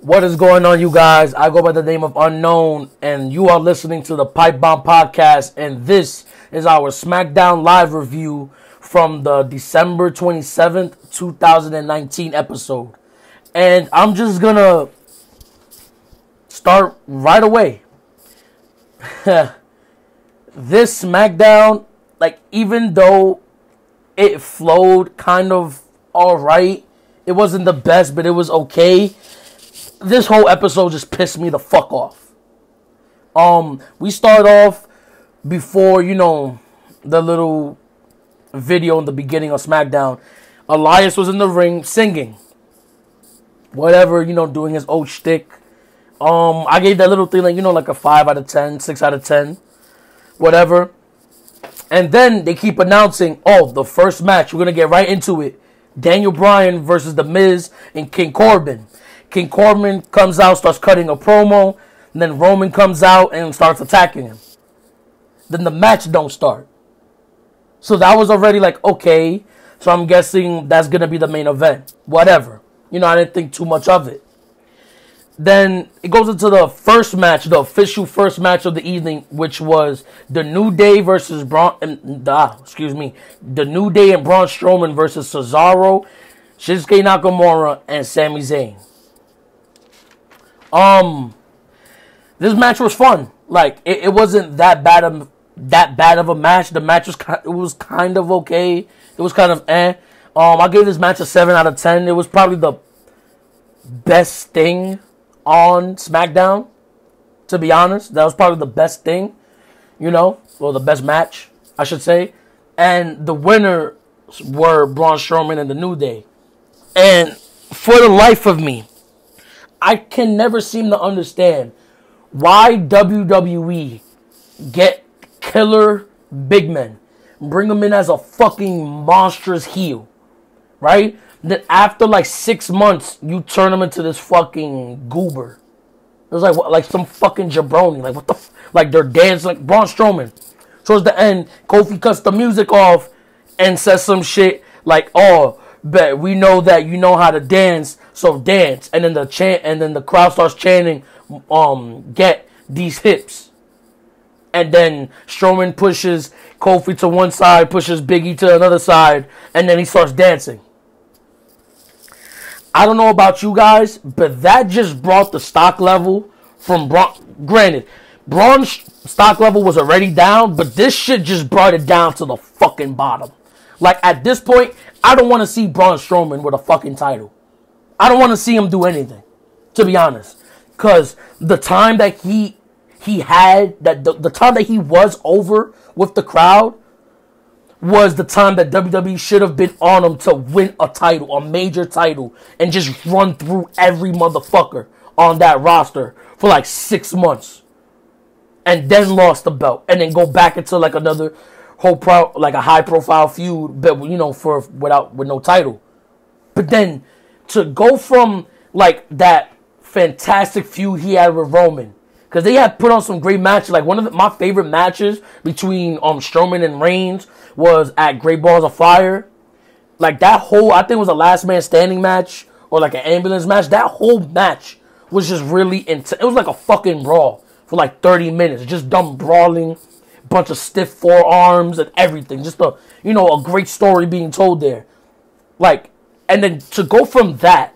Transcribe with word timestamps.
What 0.00 0.22
is 0.22 0.36
going 0.36 0.64
on, 0.64 0.78
you 0.78 0.92
guys? 0.92 1.34
I 1.34 1.50
go 1.50 1.60
by 1.60 1.72
the 1.72 1.82
name 1.82 2.04
of 2.04 2.16
Unknown, 2.16 2.88
and 3.02 3.32
you 3.32 3.48
are 3.48 3.58
listening 3.58 4.04
to 4.04 4.14
the 4.14 4.24
Pipe 4.24 4.60
Bomb 4.60 4.84
Podcast, 4.84 5.54
and 5.56 5.84
this 5.86 6.24
is 6.52 6.66
our 6.66 6.90
SmackDown 6.90 7.64
Live 7.64 7.92
review 7.92 8.52
from 8.78 9.24
the 9.24 9.42
December 9.42 10.12
27th, 10.12 11.12
2019 11.12 12.32
episode. 12.32 12.94
And 13.52 13.88
I'm 13.92 14.14
just 14.14 14.40
gonna 14.40 14.88
start 16.48 16.96
right 17.08 17.42
away. 17.42 17.82
this 19.24 21.02
SmackDown, 21.02 21.86
like, 22.20 22.38
even 22.52 22.94
though 22.94 23.40
it 24.16 24.40
flowed 24.40 25.16
kind 25.16 25.50
of 25.50 25.82
alright, 26.14 26.84
it 27.26 27.32
wasn't 27.32 27.64
the 27.64 27.72
best, 27.72 28.14
but 28.14 28.26
it 28.26 28.30
was 28.30 28.48
okay 28.48 29.12
this 30.00 30.26
whole 30.26 30.48
episode 30.48 30.92
just 30.92 31.10
pissed 31.10 31.38
me 31.38 31.48
the 31.48 31.58
fuck 31.58 31.92
off. 31.92 32.32
Um, 33.34 33.80
we 33.98 34.10
start 34.10 34.46
off 34.46 34.86
before 35.46 36.02
you 36.02 36.14
know 36.14 36.58
the 37.02 37.22
little 37.22 37.78
video 38.52 38.98
in 38.98 39.04
the 39.04 39.12
beginning 39.12 39.50
of 39.50 39.62
SmackDown. 39.62 40.20
Elias 40.68 41.16
was 41.16 41.28
in 41.28 41.38
the 41.38 41.48
ring 41.48 41.82
singing, 41.84 42.36
whatever 43.72 44.22
you 44.22 44.34
know, 44.34 44.46
doing 44.46 44.74
his 44.74 44.84
old 44.88 45.08
shtick. 45.08 45.50
Um, 46.20 46.66
I 46.68 46.80
gave 46.80 46.98
that 46.98 47.08
little 47.08 47.26
thing 47.26 47.42
like 47.42 47.56
you 47.56 47.62
know, 47.62 47.70
like 47.70 47.88
a 47.88 47.94
five 47.94 48.28
out 48.28 48.36
of 48.36 48.46
10, 48.46 48.80
6 48.80 49.02
out 49.02 49.14
of 49.14 49.24
ten, 49.24 49.56
whatever. 50.36 50.90
And 51.90 52.12
then 52.12 52.44
they 52.44 52.54
keep 52.54 52.78
announcing, 52.78 53.40
oh, 53.46 53.72
the 53.72 53.84
first 53.84 54.22
match. 54.22 54.52
We're 54.52 54.58
gonna 54.58 54.72
get 54.72 54.90
right 54.90 55.08
into 55.08 55.40
it. 55.40 55.60
Daniel 55.98 56.32
Bryan 56.32 56.82
versus 56.82 57.14
The 57.14 57.24
Miz 57.24 57.70
and 57.94 58.12
King 58.12 58.32
Corbin. 58.32 58.86
King 59.30 59.48
Corbin 59.48 60.02
comes 60.02 60.40
out, 60.40 60.58
starts 60.58 60.78
cutting 60.78 61.08
a 61.08 61.16
promo, 61.16 61.76
and 62.12 62.22
then 62.22 62.38
Roman 62.38 62.72
comes 62.72 63.02
out 63.02 63.34
and 63.34 63.54
starts 63.54 63.80
attacking 63.80 64.26
him. 64.26 64.38
Then 65.50 65.64
the 65.64 65.70
match 65.70 66.10
don't 66.10 66.30
start. 66.30 66.66
So 67.80 67.96
that 67.96 68.16
was 68.16 68.30
already 68.30 68.60
like 68.60 68.82
okay. 68.84 69.44
So 69.80 69.90
I'm 69.92 70.06
guessing 70.06 70.68
that's 70.68 70.88
gonna 70.88 71.06
be 71.06 71.18
the 71.18 71.28
main 71.28 71.46
event. 71.46 71.94
Whatever. 72.06 72.60
You 72.90 73.00
know, 73.00 73.06
I 73.06 73.16
didn't 73.16 73.34
think 73.34 73.52
too 73.52 73.64
much 73.64 73.88
of 73.88 74.08
it. 74.08 74.24
Then 75.38 75.88
it 76.02 76.10
goes 76.10 76.28
into 76.28 76.50
the 76.50 76.66
first 76.66 77.16
match, 77.16 77.44
the 77.44 77.60
official 77.60 78.06
first 78.06 78.40
match 78.40 78.66
of 78.66 78.74
the 78.74 78.82
evening, 78.82 79.24
which 79.30 79.60
was 79.60 80.02
the 80.28 80.42
New 80.42 80.72
Day 80.72 81.00
versus 81.00 81.44
Braun. 81.44 81.76
Uh, 82.26 82.56
excuse 82.60 82.94
me, 82.94 83.14
the 83.40 83.64
New 83.64 83.90
Day 83.90 84.12
and 84.12 84.24
Braun 84.24 84.48
Strowman 84.48 84.96
versus 84.96 85.32
Cesaro, 85.32 86.06
Shinsuke 86.58 87.02
Nakamura, 87.04 87.82
and 87.86 88.04
Sami 88.04 88.40
Zayn. 88.40 88.87
Um, 90.72 91.34
this 92.38 92.54
match 92.54 92.80
was 92.80 92.94
fun. 92.94 93.30
Like 93.48 93.78
it, 93.84 94.04
it 94.04 94.12
wasn't 94.12 94.56
that 94.58 94.84
bad 94.84 95.04
of 95.04 95.28
that 95.56 95.96
bad 95.96 96.18
of 96.18 96.28
a 96.28 96.34
match. 96.34 96.70
The 96.70 96.80
match 96.80 97.06
was 97.06 97.16
kind, 97.16 97.40
it 97.44 97.48
was 97.48 97.74
kind 97.74 98.16
of 98.16 98.30
okay. 98.30 98.78
It 98.78 99.22
was 99.22 99.32
kind 99.32 99.50
of 99.50 99.64
eh. 99.68 99.94
Um, 100.36 100.60
I 100.60 100.68
gave 100.68 100.84
this 100.84 100.98
match 100.98 101.20
a 101.20 101.26
seven 101.26 101.56
out 101.56 101.66
of 101.66 101.76
ten. 101.76 102.06
It 102.06 102.12
was 102.12 102.26
probably 102.26 102.56
the 102.56 102.74
best 103.84 104.52
thing 104.52 105.00
on 105.44 105.96
SmackDown. 105.96 106.68
To 107.48 107.58
be 107.58 107.72
honest, 107.72 108.14
that 108.14 108.24
was 108.24 108.34
probably 108.34 108.58
the 108.58 108.66
best 108.66 109.04
thing. 109.04 109.34
You 109.98 110.10
know, 110.10 110.38
or 110.60 110.72
the 110.72 110.80
best 110.80 111.02
match, 111.02 111.48
I 111.76 111.84
should 111.84 112.02
say. 112.02 112.32
And 112.76 113.26
the 113.26 113.34
winner 113.34 113.96
were 114.44 114.86
Braun 114.86 115.16
Strowman 115.16 115.58
and 115.58 115.68
the 115.68 115.74
New 115.74 115.96
Day. 115.96 116.24
And 116.94 117.36
for 117.36 117.98
the 117.98 118.08
life 118.08 118.46
of 118.46 118.60
me, 118.60 118.84
I 119.80 119.96
can 119.96 120.36
never 120.36 120.60
seem 120.60 120.90
to 120.90 121.00
understand 121.00 121.72
why 122.30 122.76
WWE 122.76 124.00
get 124.72 125.04
killer 125.40 126.06
big 126.48 126.68
men, 126.68 126.98
bring 127.40 127.68
them 127.68 127.82
in 127.82 127.92
as 127.92 128.08
a 128.08 128.18
fucking 128.18 128.86
monstrous 128.86 129.64
heel, 129.64 130.08
right? 130.80 131.18
Then 131.42 131.62
after 131.70 132.06
like 132.06 132.26
six 132.26 132.68
months, 132.68 133.18
you 133.22 133.42
turn 133.42 133.70
them 133.70 133.82
into 133.82 134.02
this 134.02 134.18
fucking 134.18 135.08
goober. 135.08 135.60
It 136.30 136.34
was 136.34 136.42
like 136.42 136.56
what, 136.56 136.70
like 136.70 136.84
some 136.84 137.06
fucking 137.06 137.50
jabroni. 137.50 138.02
Like 138.02 138.14
what 138.14 138.26
the 138.26 138.34
f- 138.34 138.50
like 138.72 138.90
they're 138.90 139.02
dancing 139.02 139.46
like 139.46 139.66
Braun 139.66 139.86
Strowman. 139.86 140.32
Towards 140.84 141.04
the 141.04 141.18
end, 141.18 141.48
Kofi 141.68 142.00
cuts 142.00 142.20
the 142.20 142.32
music 142.32 142.72
off 142.72 143.08
and 143.58 143.78
says 143.78 144.04
some 144.04 144.22
shit 144.22 144.62
like, 144.84 145.10
"Oh, 145.14 145.60
but 145.84 146.18
we 146.18 146.34
know 146.34 146.60
that 146.60 146.86
you 146.86 146.96
know 146.96 147.16
how 147.16 147.30
to 147.30 147.40
dance, 147.40 147.98
so 148.18 148.38
dance. 148.38 148.90
And 148.92 149.04
then 149.04 149.14
the 149.14 149.24
chant, 149.24 149.62
and 149.64 149.80
then 149.80 149.92
the 149.92 150.02
crowd 150.02 150.32
starts 150.32 150.54
chanting, 150.54 151.04
um, 151.50 152.12
get 152.12 152.48
these 152.68 152.98
hips. 152.98 153.50
And 154.52 154.72
then 154.72 155.10
Strowman 155.26 155.76
pushes 155.76 156.32
Kofi 156.58 156.96
to 156.98 157.08
one 157.08 157.30
side, 157.30 157.70
pushes 157.70 158.00
Biggie 158.00 158.36
to 158.38 158.56
another 158.56 158.78
side, 158.78 159.28
and 159.54 159.68
then 159.68 159.78
he 159.78 159.84
starts 159.84 160.12
dancing. 160.12 160.60
I 162.74 162.86
don't 162.86 162.96
know 162.96 163.10
about 163.10 163.42
you 163.42 163.54
guys, 163.54 163.98
but 163.98 164.42
that 164.42 164.68
just 164.68 165.02
brought 165.02 165.32
the 165.32 165.40
stock 165.40 165.80
level 165.80 166.30
from 166.58 166.88
Braun. 166.88 167.14
Granted, 167.44 167.86
Braun's 168.26 168.80
stock 169.10 169.40
level 169.40 169.62
was 169.62 169.78
already 169.78 170.12
down, 170.12 170.54
but 170.54 170.74
this 170.74 170.94
shit 170.94 171.22
just 171.22 171.48
brought 171.48 171.74
it 171.74 171.86
down 171.86 172.14
to 172.14 172.24
the 172.24 172.36
fucking 172.36 172.94
bottom. 172.94 173.32
Like 173.80 173.98
at 174.02 174.24
this 174.24 174.40
point, 174.40 174.74
I 175.02 175.14
don't 175.14 175.28
want 175.28 175.42
to 175.42 175.46
see 175.46 175.66
Braun 175.66 175.98
Strowman 175.98 176.42
with 176.42 176.54
a 176.54 176.58
fucking 176.58 176.96
title. 176.96 177.32
I 177.98 178.08
don't 178.08 178.18
want 178.18 178.30
to 178.30 178.36
see 178.36 178.54
him 178.54 178.68
do 178.68 178.84
anything, 178.84 179.22
to 179.74 179.84
be 179.84 179.96
honest. 179.96 180.42
Cause 180.76 181.16
the 181.40 181.56
time 181.56 181.96
that 181.98 182.20
he 182.20 182.56
he 183.00 183.20
had 183.20 183.76
that 183.82 184.04
the, 184.04 184.12
the 184.12 184.30
time 184.30 184.54
that 184.54 184.62
he 184.62 184.78
was 184.78 185.20
over 185.24 185.74
with 185.96 186.14
the 186.14 186.22
crowd 186.22 186.74
was 187.80 188.16
the 188.16 188.24
time 188.24 188.56
that 188.56 188.70
WWE 188.70 189.18
should 189.18 189.42
have 189.42 189.56
been 189.56 189.74
on 189.80 190.04
him 190.04 190.18
to 190.18 190.34
win 190.34 190.74
a 190.80 190.88
title, 190.88 191.36
a 191.36 191.40
major 191.40 191.84
title, 191.84 192.34
and 192.58 192.72
just 192.72 193.04
run 193.06 193.34
through 193.34 193.68
every 193.78 194.10
motherfucker 194.10 194.86
on 195.16 195.38
that 195.38 195.60
roster 195.60 196.14
for 196.36 196.48
like 196.48 196.66
six 196.66 197.12
months. 197.12 197.62
And 198.66 198.90
then 198.90 199.10
lost 199.10 199.44
the 199.44 199.50
belt. 199.50 199.84
And 199.88 200.00
then 200.00 200.12
go 200.12 200.26
back 200.26 200.56
into 200.56 200.76
like 200.76 200.94
another 200.94 201.34
whole 201.78 201.96
pro 201.96 202.32
like 202.34 202.54
a 202.54 202.60
high 202.60 202.82
profile 202.82 203.28
feud, 203.28 203.80
but 203.80 204.02
you 204.04 204.18
know, 204.18 204.32
for 204.32 204.60
without 204.60 205.14
with 205.14 205.28
no 205.28 205.40
title. 205.40 205.80
But 206.54 206.68
then 206.68 207.04
to 207.48 207.64
go 207.64 207.96
from 207.96 208.46
like 208.72 209.06
that 209.10 209.52
fantastic 209.80 210.66
feud 210.66 211.00
he 211.00 211.14
had 211.14 211.34
with 211.34 211.52
Roman, 211.52 211.94
because 212.28 212.44
they 212.44 212.54
had 212.54 212.78
put 212.78 212.92
on 212.92 213.02
some 213.02 213.20
great 213.20 213.40
matches. 213.40 213.70
Like 213.70 213.84
one 213.84 213.98
of 213.98 214.04
the, 214.04 214.10
my 214.10 214.30
favorite 214.30 214.68
matches 214.68 215.20
between 215.44 215.94
um 216.02 216.20
Strowman 216.20 216.64
and 216.64 216.80
Reigns 216.80 217.26
was 217.56 217.92
at 217.96 218.20
Great 218.20 218.42
Balls 218.42 218.64
of 218.64 218.74
Fire. 218.74 219.28
Like 219.98 220.20
that 220.20 220.40
whole, 220.40 220.72
I 220.72 220.82
think 220.84 220.98
was 220.98 221.08
a 221.08 221.14
Last 221.14 221.44
Man 221.44 221.60
Standing 221.60 222.00
match 222.00 222.46
or 222.70 222.80
like 222.80 222.94
an 222.94 223.00
ambulance 223.00 223.46
match. 223.46 223.68
That 223.68 223.86
whole 223.86 224.20
match 224.20 224.78
was 225.10 225.28
just 225.28 225.42
really 225.42 225.88
intense. 225.88 226.12
It 226.12 226.24
was 226.24 226.34
like 226.34 226.46
a 226.46 226.54
fucking 226.54 227.02
brawl 227.02 227.44
for 227.66 227.76
like 227.76 228.00
30 228.00 228.30
minutes, 228.30 228.64
just 228.64 228.88
dumb 228.88 229.16
brawling 229.16 229.76
bunch 230.28 230.50
of 230.50 230.58
stiff 230.58 230.90
forearms 230.90 231.78
and 231.78 231.90
everything. 231.96 232.42
Just 232.42 232.60
a 232.60 232.74
you 233.02 233.12
know 233.12 233.28
a 233.38 233.42
great 233.42 233.68
story 233.68 234.06
being 234.06 234.30
told 234.30 234.60
there. 234.60 234.86
Like, 235.58 235.90
and 236.28 236.42
then 236.42 236.58
to 236.58 236.82
go 236.82 237.04
from 237.04 237.38
that 237.38 237.74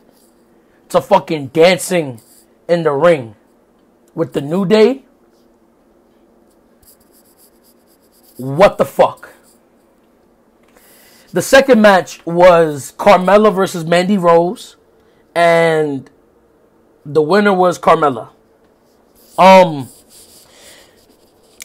to 0.90 1.00
fucking 1.00 1.48
dancing 1.48 2.20
in 2.68 2.82
the 2.82 2.92
ring 2.92 3.34
with 4.14 4.34
the 4.34 4.40
New 4.40 4.66
Day. 4.66 5.04
What 8.36 8.78
the 8.78 8.84
fuck? 8.84 9.32
The 11.32 11.42
second 11.42 11.80
match 11.80 12.24
was 12.26 12.92
Carmella 12.98 13.54
versus 13.54 13.86
Mandy 13.86 14.18
Rose, 14.18 14.76
and 15.34 16.10
the 17.06 17.22
winner 17.22 17.54
was 17.54 17.78
Carmella. 17.78 18.30
Um, 19.38 19.88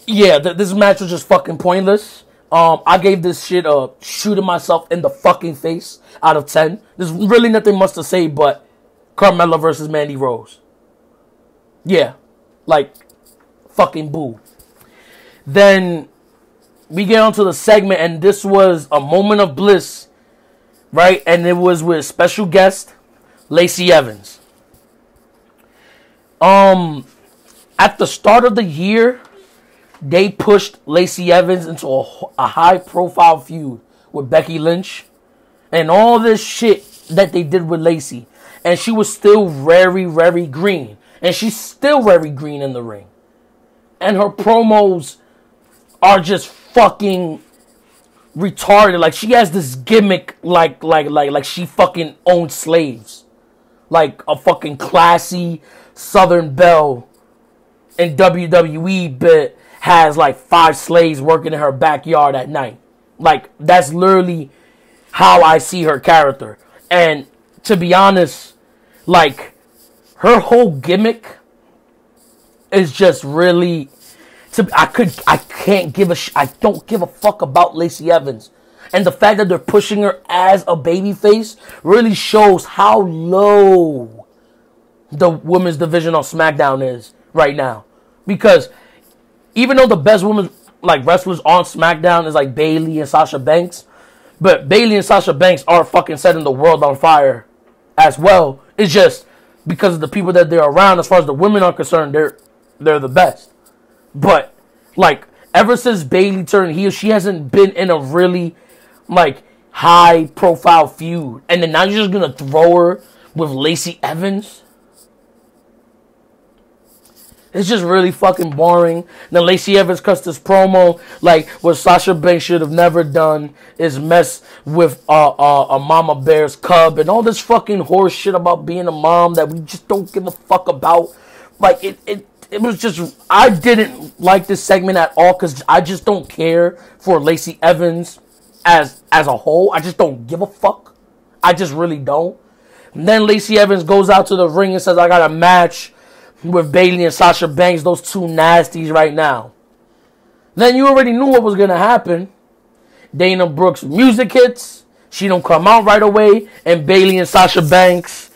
yeah, 0.06 0.40
th- 0.40 0.56
this 0.56 0.74
match 0.74 1.02
was 1.02 1.10
just 1.10 1.28
fucking 1.28 1.58
pointless. 1.58 2.24
Um, 2.52 2.82
I 2.86 2.98
gave 2.98 3.22
this 3.22 3.46
shit 3.46 3.66
a 3.66 3.92
shooting 4.00 4.46
myself 4.46 4.90
in 4.90 5.02
the 5.02 5.10
fucking 5.10 5.56
face 5.56 6.00
out 6.24 6.38
of 6.38 6.46
10. 6.46 6.82
There's 6.96 7.12
really 7.12 7.50
nothing 7.50 7.78
much 7.78 7.94
to 7.94 8.04
say 8.04 8.28
but 8.28 8.66
Carmella 9.18 9.60
versus 9.60 9.90
Mandy 9.90 10.16
Rose. 10.16 10.60
Yeah, 11.84 12.14
like 12.66 12.94
fucking 13.70 14.12
boo. 14.12 14.40
Then 15.46 16.08
we 16.90 17.06
get 17.06 17.22
onto 17.22 17.44
the 17.44 17.54
segment, 17.54 18.00
and 18.00 18.22
this 18.22 18.46
was 18.46 18.88
a 18.92 19.00
moment 19.00 19.42
of 19.42 19.56
bliss, 19.56 20.08
right? 20.92 21.22
And 21.28 21.46
it 21.46 21.54
was 21.54 21.84
with 21.84 22.06
special 22.06 22.46
guest 22.46 22.94
Lacey 23.50 23.92
Evans. 23.92 24.40
Um, 26.40 27.06
at 27.80 27.98
the 27.98 28.08
start 28.08 28.46
of 28.46 28.56
the 28.56 28.64
year, 28.64 29.22
they 30.02 30.30
pushed 30.30 30.78
Lacey 30.86 31.32
Evans 31.32 31.66
into 31.66 31.88
a, 31.88 32.26
a 32.38 32.48
high 32.48 32.78
profile 32.78 33.40
feud 33.40 33.80
with 34.12 34.30
Becky 34.30 34.60
Lynch 34.60 35.06
and 35.72 35.90
all 35.92 36.20
this 36.20 36.44
shit 36.44 36.86
that 37.10 37.34
they 37.34 37.44
did 37.44 37.68
with 37.68 37.82
Lacey. 37.82 38.28
and 38.64 38.78
she 38.78 38.92
was 38.92 39.12
still 39.12 39.48
very, 39.48 40.04
very 40.04 40.46
green. 40.46 40.98
And 41.22 41.34
she's 41.34 41.58
still 41.58 42.02
very 42.02 42.30
green 42.30 42.62
in 42.62 42.74
the 42.74 42.84
ring. 42.84 43.08
And 44.02 44.18
her 44.18 44.30
promos 44.30 45.16
are 46.02 46.20
just 46.20 46.50
fucking 46.50 47.42
retarded. 48.36 49.00
Like 49.00 49.14
she 49.14 49.32
has 49.32 49.52
this 49.52 49.76
gimmick 49.76 50.36
like 50.44 50.84
like 50.84 51.10
like 51.10 51.32
like 51.32 51.46
she 51.46 51.66
fucking 51.66 52.16
owns 52.26 52.54
slaves. 52.54 53.24
Like 53.90 54.22
a 54.28 54.38
fucking 54.38 54.78
classy 54.78 55.62
Southern 55.94 56.54
Belle 56.54 57.08
in 57.98 58.16
WWE 58.16 59.18
but 59.18 59.58
has 59.88 60.18
like 60.18 60.38
five 60.38 60.76
slaves 60.78 61.22
working 61.22 61.54
in 61.54 61.60
her 61.60 61.72
backyard 61.72 62.36
at 62.36 62.50
night. 62.50 62.78
Like 63.18 63.50
that's 63.58 63.94
literally 63.94 64.52
how 65.12 65.42
I 65.42 65.58
see 65.58 65.84
her 65.84 66.00
character. 66.00 66.60
And 66.92 67.26
to 67.64 67.76
be 67.76 67.94
honest, 67.94 68.56
like 69.06 69.54
her 70.18 70.40
whole 70.40 70.72
gimmick 70.72 71.38
is 72.72 72.92
just 72.92 73.24
really 73.24 73.90
to 74.54 74.68
I 74.74 74.86
could 74.88 75.18
I 75.26 75.38
can't 75.38 75.94
give 75.94 76.12
a 76.12 76.16
sh- 76.16 76.32
I 76.36 76.46
don't 76.46 76.86
give 76.86 77.02
a 77.02 77.08
fuck 77.08 77.42
about 77.42 77.76
Lacey 77.76 78.12
Evans. 78.12 78.52
And 78.94 79.06
the 79.06 79.12
fact 79.12 79.38
that 79.38 79.50
they're 79.50 79.60
pushing 79.60 80.04
her 80.04 80.22
as 80.30 80.64
a 80.68 80.76
baby 80.76 81.14
face 81.14 81.58
really 81.84 82.14
shows 82.14 82.66
how 82.66 83.00
low 83.00 84.28
the 85.12 85.30
women's 85.30 85.78
division 85.78 86.16
on 86.16 86.24
SmackDown 86.24 86.86
is 86.86 87.14
right 87.34 87.56
now. 87.56 87.86
Because 88.26 88.70
even 89.58 89.76
though 89.76 89.88
the 89.88 89.98
best 89.98 90.24
women 90.24 90.52
like 90.84 91.04
wrestlers 91.04 91.40
on 91.40 91.64
SmackDown 91.64 92.28
is 92.28 92.36
like 92.36 92.54
Bayley 92.54 93.00
and 93.00 93.10
Sasha 93.10 93.40
Banks, 93.40 93.86
but 94.40 94.70
Bayley 94.70 94.96
and 94.96 95.04
Sasha 95.04 95.34
Banks 95.34 95.64
are 95.68 95.84
fucking 95.84 96.18
setting 96.18 96.44
the 96.44 96.52
world 96.52 96.84
on 96.84 96.96
fire 96.96 97.48
as 97.98 98.20
well. 98.20 98.62
It's 98.78 98.94
just 98.94 99.26
because 99.66 99.96
of 99.96 100.00
the 100.00 100.08
people 100.08 100.32
that 100.34 100.52
they're 100.52 100.64
around. 100.64 101.00
As 101.00 101.08
far 101.08 101.18
as 101.18 101.26
the 101.26 101.34
women 101.34 101.64
are 101.64 101.74
concerned, 101.74 102.14
they're 102.14 102.38
they're 102.80 103.00
the 103.00 103.10
best. 103.10 103.52
But 104.14 104.54
like 104.96 105.28
ever 105.56 105.76
since 105.76 106.04
Bayley 106.04 106.44
turned 106.44 106.76
heel, 106.76 106.92
she 106.92 107.10
hasn't 107.10 107.52
been 107.52 107.72
in 107.72 107.90
a 107.90 108.00
really 108.00 108.56
like 109.08 109.42
high 109.72 110.28
profile 110.36 110.86
feud. 110.86 111.42
And 111.50 111.64
then 111.64 111.72
now 111.72 111.84
you're 111.84 112.08
just 112.08 112.12
gonna 112.12 112.32
throw 112.32 112.76
her 112.76 113.04
with 113.34 113.50
Lacey 113.50 113.98
Evans. 114.04 114.62
It's 117.54 117.68
just 117.68 117.84
really 117.84 118.12
fucking 118.12 118.52
boring. 118.52 119.06
Then 119.32 119.46
Lacey 119.46 119.78
Evans 119.78 120.02
cuts 120.02 120.22
this 120.22 120.38
promo 120.38 121.00
like 121.22 121.48
what 121.64 121.76
Sasha 121.76 122.14
Banks 122.14 122.44
should 122.44 122.62
have 122.62 122.72
never 122.72 123.04
done 123.04 123.54
is 123.78 124.00
mess 124.00 124.44
with 124.66 125.04
uh, 125.08 125.30
uh, 125.30 125.76
a 125.76 125.80
mama 125.80 126.16
bear's 126.16 126.56
cub 126.56 127.00
and 127.00 127.10
all 127.10 127.24
this 127.24 127.40
fucking 127.40 127.82
horse 127.82 128.14
shit 128.14 128.36
about 128.36 128.66
being 128.66 128.88
a 128.88 128.92
mom 128.92 129.36
that 129.36 129.50
we 129.50 129.60
just 129.60 129.88
don't 129.88 130.12
give 130.12 130.28
a 130.28 130.32
fuck 130.32 130.68
about. 130.68 131.16
Like 131.60 131.84
it, 131.84 132.00
it, 132.06 132.28
it 132.52 132.62
was 132.62 132.80
just 132.80 133.16
I 133.30 133.50
didn't 133.50 134.20
like 134.20 134.48
this 134.48 134.64
segment 134.64 134.98
at 134.98 135.14
all 135.16 135.34
because 135.34 135.64
I 135.68 135.82
just 135.82 136.06
don't 136.06 136.30
care 136.30 136.78
for 137.00 137.20
Lacey 137.20 137.58
Evans 137.62 138.20
as 138.66 139.02
as 139.12 139.28
a 139.28 139.38
whole. 139.38 139.72
I 139.74 139.80
just 139.80 139.98
don't 139.98 140.28
give 140.28 140.42
a 140.42 140.48
fuck. 140.48 140.96
I 141.42 141.54
just 141.54 141.74
really 141.74 142.00
don't. 142.00 142.38
And 142.94 143.08
then 143.08 143.26
Lacey 143.26 143.58
Evans 143.58 143.84
goes 143.84 144.10
out 144.10 144.28
to 144.28 144.36
the 144.36 144.50
ring 144.50 144.74
and 144.74 144.82
says, 144.82 144.98
"I 144.98 145.08
got 145.08 145.30
a 145.30 145.34
match." 145.34 145.94
With 146.44 146.72
Bayley 146.72 147.04
and 147.04 147.14
Sasha 147.14 147.48
Banks, 147.48 147.84
those 147.84 148.02
two 148.02 148.22
nasties 148.22 148.94
right 148.94 149.14
now. 149.14 149.54
Then 150.56 150.76
you 150.76 150.88
already 150.88 151.12
knew 151.12 151.28
what 151.28 151.44
was 151.44 151.56
gonna 151.56 151.78
happen. 151.78 152.30
Dana 153.16 153.48
Brooke's 153.48 153.84
music 153.84 154.32
hits. 154.32 154.86
She 155.10 155.28
don't 155.28 155.44
come 155.44 155.68
out 155.68 155.86
right 155.86 156.02
away, 156.02 156.48
and 156.66 156.86
Bayley 156.86 157.18
and 157.18 157.28
Sasha 157.28 157.62
Banks 157.62 158.32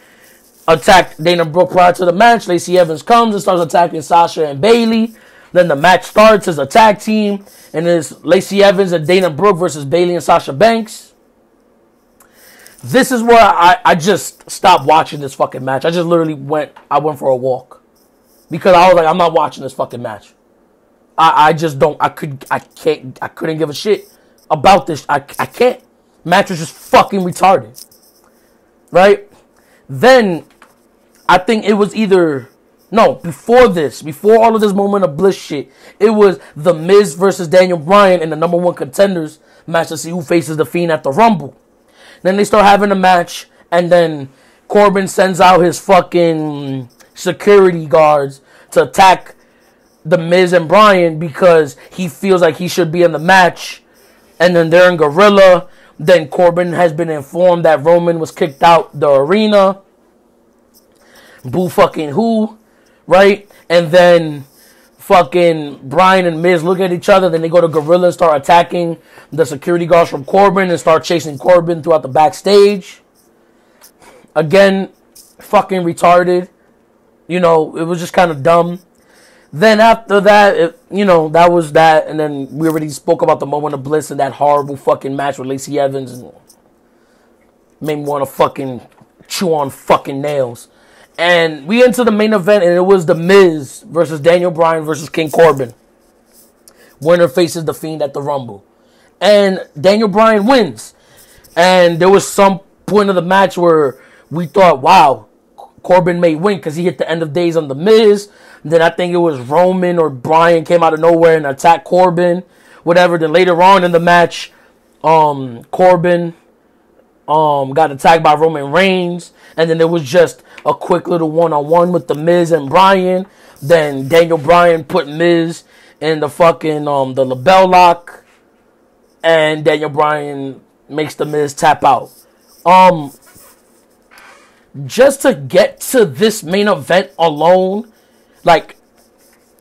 attack 0.67 1.17
Dana 1.17 1.45
Brooke 1.45 1.71
prior 1.71 1.93
to 1.93 2.05
the 2.05 2.13
match. 2.13 2.47
Lacey 2.47 2.77
Evans 2.77 3.03
comes 3.03 3.35
and 3.35 3.41
starts 3.41 3.61
attacking 3.61 4.01
Sasha 4.01 4.47
and 4.47 4.61
Bayley. 4.61 5.13
Then 5.51 5.67
the 5.67 5.75
match 5.75 6.05
starts 6.05 6.47
as 6.47 6.57
a 6.57 6.65
tag 6.65 6.99
team, 6.99 7.45
and 7.73 7.85
it's 7.85 8.23
Lacey 8.23 8.63
Evans 8.63 8.93
and 8.93 9.05
Dana 9.05 9.29
Brooke 9.29 9.57
versus 9.57 9.83
Bayley 9.83 10.15
and 10.15 10.23
Sasha 10.23 10.53
Banks. 10.53 11.13
This 12.83 13.11
is 13.11 13.21
where 13.21 13.39
I, 13.39 13.77
I 13.85 13.95
just 13.95 14.49
stopped 14.49 14.85
watching 14.85 15.19
this 15.19 15.35
fucking 15.35 15.63
match. 15.63 15.85
I 15.85 15.91
just 15.91 16.07
literally 16.07 16.33
went 16.33 16.71
I 16.89 16.99
went 16.99 17.19
for 17.19 17.29
a 17.29 17.35
walk 17.35 17.80
because 18.51 18.75
I 18.75 18.87
was 18.87 18.95
like, 18.95 19.07
I'm 19.07 19.17
not 19.17 19.33
watching 19.33 19.63
this 19.63 19.73
fucking 19.73 20.01
match. 20.01 20.33
I, 21.17 21.47
I 21.47 21.53
just 21.53 21.79
don't. 21.79 21.97
I 21.99 22.09
could. 22.09 22.45
I 22.51 22.59
can't. 22.59 23.17
I 23.21 23.29
couldn't 23.29 23.57
give 23.57 23.69
a 23.69 23.73
shit 23.73 24.07
about 24.49 24.85
this. 24.85 25.05
I, 25.09 25.15
I 25.39 25.45
can't. 25.45 25.81
Match 26.23 26.51
was 26.51 26.59
just 26.59 26.73
fucking 26.73 27.21
retarded. 27.21 27.83
Right. 28.91 29.27
Then, 29.89 30.45
I 31.27 31.37
think 31.37 31.65
it 31.65 31.73
was 31.73 31.95
either 31.95 32.49
no 32.91 33.15
before 33.15 33.69
this, 33.69 34.01
before 34.01 34.37
all 34.43 34.53
of 34.53 34.61
this 34.61 34.73
moment 34.73 35.03
of 35.05 35.17
bliss 35.17 35.37
shit. 35.37 35.71
It 35.99 36.11
was 36.11 36.39
the 36.55 36.73
Miz 36.73 37.15
versus 37.15 37.47
Daniel 37.47 37.77
Bryan 37.77 38.21
in 38.21 38.29
the 38.29 38.35
number 38.35 38.57
one 38.57 38.75
contenders 38.75 39.39
match 39.65 39.87
to 39.87 39.97
see 39.97 40.09
who 40.09 40.21
faces 40.21 40.57
the 40.57 40.65
Fiend 40.65 40.91
at 40.91 41.03
the 41.03 41.11
Rumble. 41.11 41.57
Then 42.21 42.37
they 42.37 42.43
start 42.43 42.65
having 42.65 42.91
a 42.91 42.95
match, 42.95 43.47
and 43.71 43.91
then 43.91 44.29
Corbin 44.67 45.07
sends 45.07 45.39
out 45.41 45.61
his 45.61 45.79
fucking 45.79 46.89
security 47.13 47.85
guards 47.85 48.41
to 48.71 48.83
attack 48.83 49.35
the 50.03 50.17
Miz 50.17 50.53
and 50.53 50.67
Bryan 50.67 51.19
because 51.19 51.77
he 51.91 52.07
feels 52.07 52.41
like 52.41 52.57
he 52.57 52.67
should 52.67 52.91
be 52.91 53.03
in 53.03 53.11
the 53.11 53.19
match. 53.19 53.83
And 54.39 54.55
then 54.55 54.69
they're 54.69 54.89
in 54.89 54.97
Gorilla. 54.97 55.69
Then 55.99 56.27
Corbin 56.27 56.73
has 56.73 56.93
been 56.93 57.09
informed 57.09 57.65
that 57.65 57.83
Roman 57.83 58.19
was 58.19 58.31
kicked 58.31 58.63
out 58.63 58.99
the 58.99 59.09
arena. 59.09 59.81
Boo 61.43 61.69
fucking 61.69 62.09
who, 62.09 62.57
right? 63.05 63.49
And 63.69 63.91
then 63.91 64.45
fucking 64.97 65.89
Bryan 65.89 66.25
and 66.25 66.41
Miz 66.41 66.63
look 66.63 66.79
at 66.79 66.91
each 66.91 67.09
other. 67.09 67.29
Then 67.29 67.41
they 67.41 67.49
go 67.49 67.61
to 67.61 67.67
Gorilla 67.67 68.07
and 68.07 68.13
start 68.13 68.41
attacking 68.41 68.97
the 69.31 69.45
security 69.45 69.85
guards 69.85 70.09
from 70.09 70.25
Corbin 70.25 70.69
and 70.69 70.79
start 70.79 71.03
chasing 71.03 71.37
Corbin 71.37 71.83
throughout 71.83 72.01
the 72.01 72.07
backstage. 72.07 73.01
Again, 74.35 74.89
fucking 75.39 75.81
retarded. 75.81 76.49
You 77.31 77.39
know, 77.39 77.77
it 77.77 77.83
was 77.83 78.01
just 78.01 78.11
kind 78.11 78.29
of 78.29 78.43
dumb. 78.43 78.79
Then 79.53 79.79
after 79.79 80.19
that, 80.19 80.57
it, 80.57 80.79
you 80.91 81.05
know, 81.05 81.29
that 81.29 81.49
was 81.49 81.71
that, 81.71 82.07
and 82.07 82.19
then 82.19 82.57
we 82.57 82.67
already 82.67 82.89
spoke 82.89 83.21
about 83.21 83.39
the 83.39 83.45
moment 83.45 83.73
of 83.73 83.83
bliss 83.83 84.11
and 84.11 84.19
that 84.19 84.33
horrible 84.33 84.75
fucking 84.75 85.15
match 85.15 85.37
with 85.37 85.47
Lacey 85.47 85.79
Evans, 85.79 86.11
and 86.11 86.33
made 87.79 87.99
me 87.99 88.03
want 88.03 88.21
to 88.25 88.29
fucking 88.29 88.81
chew 89.29 89.53
on 89.53 89.69
fucking 89.69 90.19
nails. 90.19 90.67
And 91.17 91.67
we 91.67 91.81
into 91.85 92.03
the 92.03 92.11
main 92.11 92.33
event, 92.33 92.65
and 92.65 92.73
it 92.73 92.81
was 92.81 93.05
the 93.05 93.15
Miz 93.15 93.85
versus 93.87 94.19
Daniel 94.19 94.51
Bryan 94.51 94.83
versus 94.83 95.07
King 95.07 95.31
Corbin. 95.31 95.73
Winner 96.99 97.29
faces 97.29 97.63
the 97.63 97.73
Fiend 97.73 98.01
at 98.01 98.13
the 98.13 98.21
Rumble, 98.21 98.65
and 99.21 99.65
Daniel 99.79 100.09
Bryan 100.09 100.45
wins. 100.45 100.95
And 101.55 101.97
there 101.97 102.09
was 102.09 102.27
some 102.27 102.59
point 102.85 103.07
of 103.07 103.15
the 103.15 103.21
match 103.21 103.57
where 103.57 104.03
we 104.29 104.47
thought, 104.47 104.81
wow, 104.81 105.27
Corbin 105.83 106.19
may 106.19 106.35
win 106.35 106.57
because 106.57 106.75
he 106.75 106.83
hit 106.83 106.97
the 106.97 107.09
end 107.09 107.23
of 107.23 107.33
days 107.33 107.57
on 107.57 107.67
the 107.67 107.75
Miz. 107.75 108.29
Then 108.63 108.81
I 108.81 108.89
think 108.89 109.13
it 109.13 109.17
was 109.17 109.39
Roman 109.39 109.97
or 109.97 110.09
Bryan 110.09 110.63
came 110.65 110.83
out 110.83 110.93
of 110.93 110.99
nowhere 110.99 111.37
and 111.37 111.47
attacked 111.47 111.85
Corbin, 111.85 112.43
whatever. 112.83 113.17
Then 113.17 113.31
later 113.31 113.61
on 113.61 113.83
in 113.83 113.91
the 113.91 113.99
match, 113.99 114.51
um, 115.03 115.63
Corbin 115.65 116.35
um 117.27 117.73
got 117.73 117.91
attacked 117.91 118.23
by 118.23 118.35
Roman 118.35 118.71
Reigns, 118.71 119.31
and 119.57 119.69
then 119.69 119.77
there 119.77 119.87
was 119.87 120.03
just 120.03 120.43
a 120.65 120.73
quick 120.73 121.07
little 121.07 121.31
one 121.31 121.53
on 121.53 121.67
one 121.67 121.91
with 121.91 122.07
the 122.07 122.15
Miz 122.15 122.51
and 122.51 122.69
Bryan. 122.69 123.25
Then 123.61 124.07
Daniel 124.07 124.37
Bryan 124.37 124.83
put 124.83 125.07
Miz 125.07 125.63
in 125.99 126.19
the 126.19 126.29
fucking 126.29 126.87
um 126.87 127.13
the 127.13 127.25
LeBell 127.25 127.69
Lock, 127.69 128.25
and 129.23 129.63
Daniel 129.63 129.89
Bryan 129.89 130.61
makes 130.89 131.15
the 131.15 131.25
Miz 131.25 131.53
tap 131.53 131.83
out. 131.83 132.11
Um, 132.65 133.11
just 134.85 135.21
to 135.23 135.33
get 135.33 135.81
to 135.81 136.05
this 136.05 136.43
main 136.43 136.67
event 136.67 137.11
alone, 137.19 137.91
like 138.43 138.77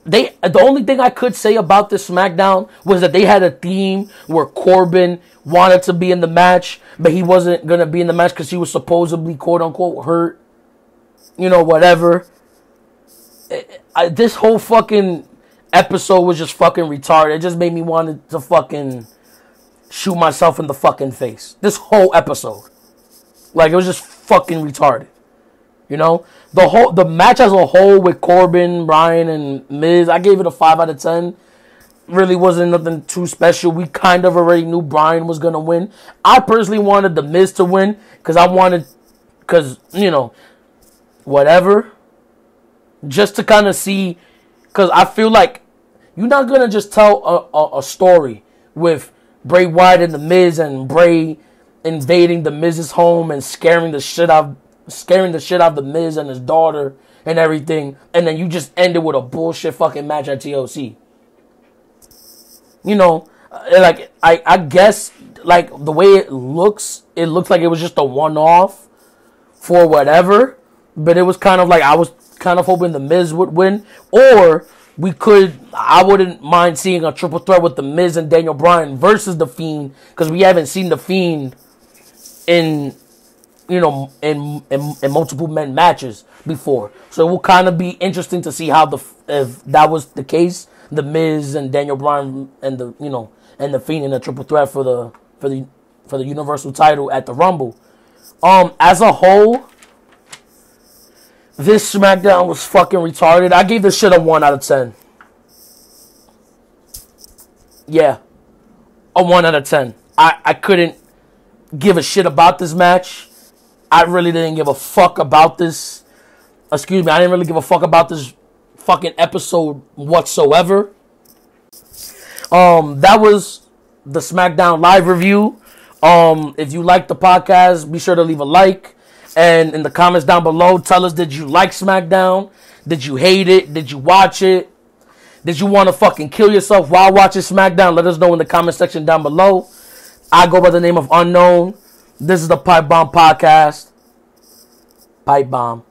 they 0.05 0.35
the 0.43 0.61
only 0.61 0.83
thing 0.83 1.01
I 1.01 1.11
could 1.11 1.35
say 1.35 1.57
about 1.57 1.91
this 1.91 2.09
SmackDown 2.09 2.69
was 2.85 3.01
that 3.01 3.13
they 3.13 3.25
had 3.25 3.43
a 3.43 3.51
theme 3.51 4.09
where 4.27 4.47
Corbin 4.47 5.21
wanted 5.45 5.83
to 5.85 5.93
be 5.93 6.11
in 6.11 6.21
the 6.21 6.27
match, 6.27 6.81
but 6.99 7.13
he 7.13 7.23
wasn't 7.23 7.67
gonna 7.67 7.87
be 7.87 8.01
in 8.01 8.07
the 8.07 8.13
match 8.13 8.31
because 8.31 8.51
he 8.51 8.57
was 8.57 8.71
supposedly 8.71 9.35
quote 9.35 9.63
unquote 9.63 10.05
hurt. 10.05 10.41
You 11.37 11.49
know, 11.49 11.63
whatever. 11.63 12.27
I, 13.97 14.09
this 14.09 14.37
whole 14.37 14.59
fucking 14.59 15.29
episode 15.73 16.21
was 16.21 16.39
just 16.39 16.55
fucking 16.55 16.85
retarded. 16.85 17.37
It 17.37 17.41
just 17.41 17.59
made 17.59 17.73
me 17.73 17.83
want 17.83 18.29
to 18.31 18.41
fucking 18.41 19.07
shoot 19.91 20.15
myself 20.15 20.59
in 20.59 20.67
the 20.67 20.75
fucking 20.75 21.13
face. 21.13 21.57
This 21.61 21.77
whole 21.77 22.15
episode. 22.15 22.71
Like 23.53 23.73
it 23.73 23.77
was 23.77 23.87
just 23.87 24.05
fucking 24.31 24.65
retarded. 24.65 25.09
You 25.89 25.97
know, 25.97 26.25
the 26.55 26.69
whole 26.69 26.93
the 26.93 27.05
match 27.05 27.41
as 27.41 27.53
a 27.53 27.67
whole 27.67 28.01
with 28.01 28.21
Corbin, 28.21 28.87
Bryan, 28.87 29.29
and 29.29 29.69
Miz, 29.69 30.09
I 30.09 30.21
gave 30.21 30.39
it 30.39 30.47
a 30.47 30.51
five 30.51 30.79
out 30.79 30.89
of 30.89 30.99
ten. 30.99 31.37
Really 32.07 32.37
wasn't 32.37 32.71
nothing 32.71 33.03
too 33.07 33.27
special. 33.27 33.73
We 33.73 33.87
kind 33.87 34.25
of 34.25 34.37
already 34.37 34.65
knew 34.65 34.83
Bryan 34.83 35.27
was 35.27 35.41
gonna 35.41 35.59
win. 35.59 35.91
I 36.25 36.39
personally 36.39 36.79
wanted 36.79 37.17
the 37.17 37.23
Miz 37.23 37.53
to 37.55 37.65
win 37.65 37.99
because 38.19 38.37
I 38.37 38.47
wanted, 38.47 38.87
because 39.41 39.81
you 39.93 40.13
know, 40.13 40.33
whatever, 41.25 41.91
just 43.09 43.35
to 43.37 43.45
kind 43.45 43.67
of 43.67 43.75
see, 43.75 44.17
because 44.69 44.91
I 44.91 45.05
feel 45.05 45.31
like 45.31 45.63
you're 46.17 46.29
not 46.29 46.49
gonna 46.49 46.69
just 46.69 46.93
tell 46.93 47.25
a, 47.25 47.59
a, 47.59 47.79
a 47.79 47.83
story 47.83 48.45
with 48.77 49.13
Bray 49.45 49.67
Wyatt 49.67 50.03
and 50.03 50.15
the 50.15 50.19
Miz 50.19 50.61
and 50.61 50.87
Bray 50.87 51.39
invading 51.85 52.43
the 52.43 52.51
Miz's 52.51 52.93
home 52.93 53.31
and 53.31 53.43
scaring 53.43 53.93
the 53.93 54.01
shit 54.01 54.31
out, 54.31 54.57
scaring 54.89 55.33
the 55.33 55.41
shit 55.41 55.61
out 55.61 55.71
of 55.71 55.77
the 55.77 55.83
Miz 55.83 56.17
and 56.17 56.29
his 56.29 56.41
daughter 56.41 56.95
and 57.25 57.39
everything, 57.39 57.97
and 58.15 58.27
then 58.27 58.37
you 58.37 58.49
just 58.49 58.73
end 58.77 58.97
it 58.97 59.03
with 59.03 59.17
a 59.17 59.21
bullshit 59.21 59.75
fucking 59.75 60.07
match 60.07 60.29
at 60.29 60.41
TLC. 60.41 60.97
You 62.85 62.95
know, 62.95 63.29
uh, 63.51 63.65
like 63.73 64.11
I 64.23 64.43
I 64.47 64.59
guess 64.59 65.13
like 65.45 65.71
the 65.71 65.93
way 65.93 66.07
it 66.17 66.33
looks, 66.33 67.03
it 67.17 67.27
looks 67.27 67.51
like 67.51 67.61
it 67.61 67.67
was 67.69 67.81
just 67.81 67.99
a 67.99 68.05
one 68.05 68.37
off 68.37 68.89
for 69.55 69.87
whatever, 69.87 70.59
but 70.97 71.17
it 71.19 71.23
was 71.23 71.37
kind 71.37 71.61
of 71.61 71.69
like 71.69 71.83
I 71.83 71.95
was 71.95 72.11
kind 72.39 72.59
of 72.59 72.67
hoping 72.67 72.93
the 72.93 73.01
Miz 73.01 73.35
would 73.35 73.51
win, 73.51 73.85
or 74.11 74.67
we 74.97 75.13
could. 75.13 75.59
I 75.75 76.03
wouldn't 76.03 76.43
mind 76.43 76.79
seeing 76.79 77.05
a 77.05 77.13
triple 77.13 77.39
threat 77.39 77.63
with 77.63 77.77
the 77.77 77.83
Miz 77.83 78.17
and 78.17 78.31
Daniel 78.31 78.55
Bryan 78.55 78.97
versus 78.97 79.37
the 79.37 79.47
Fiend 79.47 79.95
because 80.11 80.31
we 80.31 80.41
haven't 80.41 80.67
seen 80.67 80.89
the 80.89 80.99
Fiend 80.99 81.55
in 82.51 82.93
you 83.69 83.81
know 83.81 84.11
in, 84.21 84.63
in 84.71 84.95
in 85.03 85.13
multiple 85.13 85.47
men 85.47 85.73
matches 85.73 86.25
before, 86.45 86.91
so 87.11 87.27
it 87.27 87.31
will 87.31 87.39
kind 87.39 87.69
of 87.69 87.79
be 87.79 87.91
interesting 87.91 88.43
to 88.43 88.51
see 88.51 88.69
how 88.69 88.87
the 88.87 88.99
if 89.29 89.63
that 89.65 89.89
was 89.89 90.07
the 90.07 90.25
case, 90.25 90.67
the 90.91 91.03
Miz 91.03 91.55
and 91.55 91.71
Daniel 91.71 91.97
Bryan 91.97 92.51
and 92.61 92.79
the 92.79 92.93
you 92.99 93.09
know 93.09 93.31
and 93.61 93.73
the 93.73 93.79
Fiend 93.79 94.05
in 94.05 94.13
a 94.13 94.19
triple 94.19 94.43
threat 94.43 94.69
for 94.69 94.83
the 94.83 95.13
for 95.39 95.49
the 95.49 95.65
for 96.09 96.19
the 96.19 96.25
Universal 96.25 96.73
title 96.73 97.13
at 97.13 97.25
the 97.25 97.33
Rumble. 97.33 97.77
Um, 98.43 98.73
as 98.81 99.01
a 99.01 99.13
whole, 99.13 99.69
this 101.57 101.95
SmackDown 101.95 102.49
was 102.49 102.67
fucking 102.67 102.99
retarded. 102.99 103.53
I 103.53 103.63
gave 103.63 103.83
this 103.83 103.97
shit 103.97 104.13
a 104.13 104.21
one 104.21 104.43
out 104.43 104.55
of 104.55 104.61
ten. 104.61 104.93
Yeah, 107.87 108.19
a 109.15 109.23
one 109.23 109.45
out 109.45 109.55
of 109.55 109.63
ten. 109.63 109.95
I 110.19 110.41
I 110.45 110.55
couldn't 110.55 110.97
give 111.77 111.97
a 111.97 112.03
shit 112.03 112.27
about 112.27 112.59
this 112.59 112.75
match. 112.75 113.29
I 113.91 114.03
really 114.03 114.33
didn't 114.33 114.55
give 114.55 114.69
a 114.69 114.75
fuck 114.75 115.19
about 115.19 115.59
this. 115.59 116.05
Excuse 116.73 117.05
me, 117.05 117.11
I 117.11 117.19
didn't 117.19 117.33
really 117.33 117.47
give 117.47 117.57
a 117.57 117.63
fuck 117.63 117.83
about 117.83 118.09
this 118.09 118.33
fucking 118.77 119.15
episode 119.19 119.83
whatsoever. 119.95 120.93
Um, 122.53 123.01
that 123.01 123.21
was 123.21 123.67
the 124.05 124.21
SmackDown 124.21 124.81
live 124.81 125.07
review. 125.07 125.61
Um, 126.03 126.55
if 126.57 126.73
you 126.73 126.83
like 126.83 127.09
the 127.09 127.17
podcast, 127.17 127.91
be 127.91 127.99
sure 127.99 128.15
to 128.15 128.23
leave 128.23 128.41
a 128.41 128.45
like. 128.45 128.97
And 129.37 129.75
in 129.75 129.83
the 129.83 129.91
comments 129.91 130.25
down 130.25 130.43
below, 130.43 130.79
tell 130.79 131.05
us 131.05 131.13
did 131.13 131.33
you 131.33 131.47
like 131.47 131.71
SmackDown? 131.71 132.51
Did 132.87 133.05
you 133.05 133.17
hate 133.17 133.49
it? 133.49 133.73
Did 133.73 133.91
you 133.91 133.99
watch 133.99 134.43
it? 134.43 134.71
Did 135.45 135.61
you 135.61 135.67
want 135.67 135.89
to 135.89 135.93
fucking 135.93 136.31
kill 136.31 136.53
yourself 136.53 136.91
while 136.91 137.13
watching 137.13 137.43
SmackDown? 137.43 137.95
Let 137.95 138.07
us 138.07 138.19
know 138.19 138.33
in 138.33 138.39
the 138.39 138.45
comment 138.45 138.77
section 138.77 139.05
down 139.05 139.23
below. 139.23 139.69
I 140.33 140.47
go 140.47 140.61
by 140.61 140.71
the 140.71 140.81
name 140.81 140.97
of 140.97 141.09
Unknown. 141.11 141.75
This 142.21 142.41
is 142.41 142.49
the 142.49 142.57
Pipe 142.57 142.87
Bomb 142.89 143.11
Podcast. 143.11 143.91
Pipe 145.25 145.51
Bomb. 145.51 145.83